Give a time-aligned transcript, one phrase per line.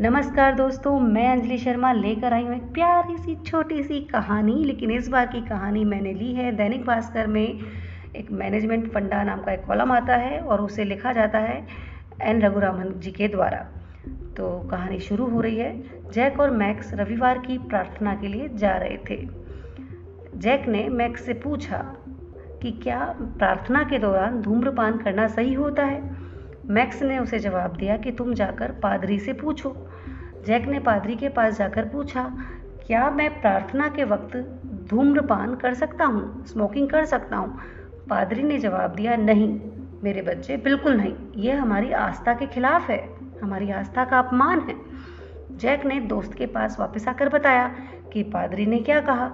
[0.00, 4.90] नमस्कार दोस्तों, मैं अंजलि शर्मा लेकर आई हूँ एक प्यारी सी, छोटी सी कहानी, लेकिन
[4.90, 7.60] इस बार की कहानी मैंने ली है दैनिक भास्कर में।
[8.16, 11.66] एक मैनेजमेंट फंडा नाम का एक कॉलम आता है और उसे लिखा जाता है
[12.22, 13.58] एन रघुरामन जी के द्वारा।
[14.36, 15.82] तो कहानी शुरू हो रही है।
[16.12, 19.28] जैक और मैक्स रविवार की प्रार्थना के लिए जा रहे थे।
[20.34, 21.96] जैक ने मैक्स से पूछा
[22.62, 26.15] कि क्या प्रार्थना के दौरान धूम्रपान करना सही होता है?
[26.68, 29.76] मैक्स ने उसे जवाब दिया कि तुम जाकर पादरी से पूछो।
[30.46, 32.34] जैक ने पादरी के पास जाकर पूछा,
[32.86, 36.46] क्या मैं प्रार्थना के वक्त धूम्रपान कर सकता हूँ?
[36.46, 37.58] स्मोकिंग कर सकता हूँ?
[38.10, 39.60] पादरी ने जवाब दिया, नहीं,
[40.04, 44.74] मेरे बच्चे, बिल्कुल नहीं। यह हमारी आस्था के खिलाफ है। हमारी आस्था का अपमान है।
[45.56, 47.74] जैक ने दोस्त के पास वापस आकर बताया
[48.12, 49.30] कि पादरी ने क्या कहा।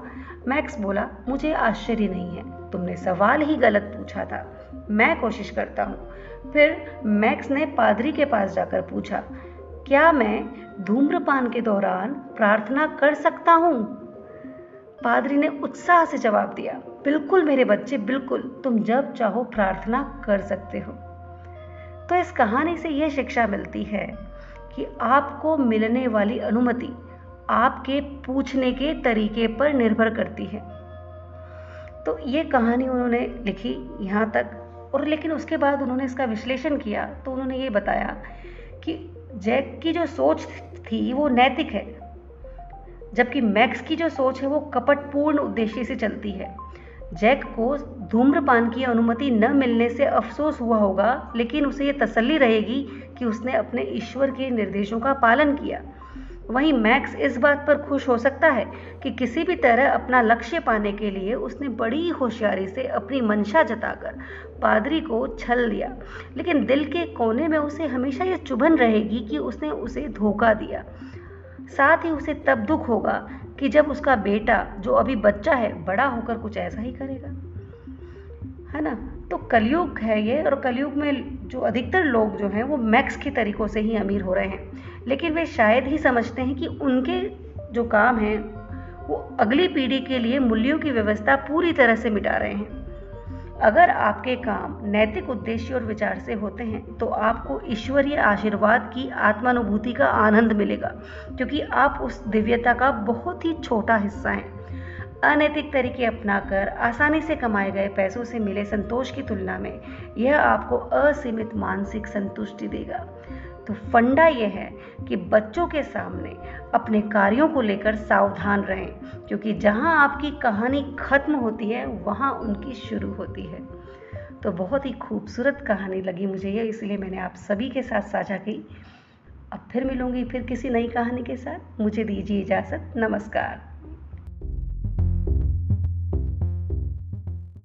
[0.49, 5.85] मैक्स बोला, मुझे आश्चर्य नहीं है। तुमने सवाल ही गलत पूछा था। मैं कोशिश करता
[5.85, 6.09] हूँ।
[6.53, 9.23] फिर मैक्स ने पादरी के पास जाकर पूछा,
[9.87, 10.45] क्या मैं
[10.81, 13.85] धूम्रपान के दौरान प्रार्थना कर सकता हूँ?
[15.05, 16.73] पादरी ने उत्साह से जवाब दिया,
[17.05, 20.93] बिल्कुल मेरे बच्चे, बिल्कुल। तुम जब चाहो प्रार्थना कर सकते हो।
[22.09, 24.07] तो इस कहानी से यह शिक्षा मिलती है
[24.77, 26.89] कि आपको मिलने वाली अनुमति
[27.51, 30.61] आपके पूछने के तरीके पर निर्भर करती है।
[32.05, 37.05] तो ये कहानी उन्होंने लिखी यहाँ तक और लेकिन उसके बाद उन्होंने इसका विश्लेषण किया
[37.25, 38.17] तो उन्होंने ये बताया
[38.85, 38.95] कि
[39.35, 40.47] जैक की जो सोच
[40.83, 41.87] थी वो नैतिक है,
[43.15, 46.55] जबकि मैक्स की जो सोच है वो कपटपूर्ण उद्देश्य से चलती है।
[47.13, 47.77] जैक को
[48.11, 52.83] धूम्रपान की अनुमति न मिलने से अफसोस हुआ होगा, लेकिन उसे ये तसल्ली रहेगी
[53.19, 55.81] कि उसने अपने ईश्वर के निर्देशों का पालन किया।
[56.51, 58.65] वहीं मैक्स इस बात पर खुश हो सकता है
[59.03, 63.63] कि किसी भी तरह अपना लक्ष्य पाने के लिए उसने बड़ी होशियारी से अपनी मंशा
[63.63, 64.19] जताकर
[64.63, 65.97] पादरी को छल दिया।
[66.37, 70.85] लेकिन दिल के कोने में उसे हमेशा यह चुभन रहेगी कि उसने उसे धोखा दिया।
[71.77, 76.05] साथ ही उसे तब दुख होगा कि जब उसका बेटा, जो अभी बच्चा है, बड़ा
[76.05, 77.29] होकर कुछ ऐसा ही करेगा।
[78.79, 79.09] है ना?
[79.31, 83.31] तो कलयुग है ये और कलयुग में जो अधिकतर लोग जो हैं, वो मैक्स के
[83.31, 87.21] तरीकों से ही अमीर हो रहे हैं। लेकिन वे शायद ही समझते हैं कि उनके
[87.73, 88.39] जो काम हैं,
[89.07, 92.81] वो अगली पीढ़ी के लिए मूल्यों की व्यवस्था पूरी तरह से मिटा रहे हैं।
[93.63, 99.09] अगर आपके काम नैतिक उद्देश्य और विचार से होते हैं तो आपको ईश्वरीय आशीर्वाद की
[99.11, 100.89] आत्मानुभूति का आनंद मिलेगा,
[101.37, 104.61] क्योंकि आप उस दिव्यता का बहुत ही छोटा हिस्सा हैं।
[105.25, 109.81] अनैतिक तरीके अपनाकर आसानी से कमाए गए पैसों से मिले संतोष की तुलना में
[110.19, 112.99] यह आपको असीमित मानसिक संतुष्टि देगा।
[113.67, 114.71] तो फंडा यह है
[115.09, 116.37] कि बच्चों के सामने
[116.75, 118.93] अपने कार्यों को लेकर सावधान रहें,
[119.29, 123.61] क्योंकि जहाँ आपकी कहानी खत्म होती है, वहाँ उनकी शुरू होती है।
[124.43, 128.37] तो बहुत ही खूबसूरत कहानी लगी मुझे ये, इसलिए मैंने आप सभी के साथ साझा
[128.37, 128.69] की।
[129.53, 133.72] अब फिर मिलूँगी फिर किसी नई कहानी के साथ। मुझे दीजिए इजाज़त। नमस्कार।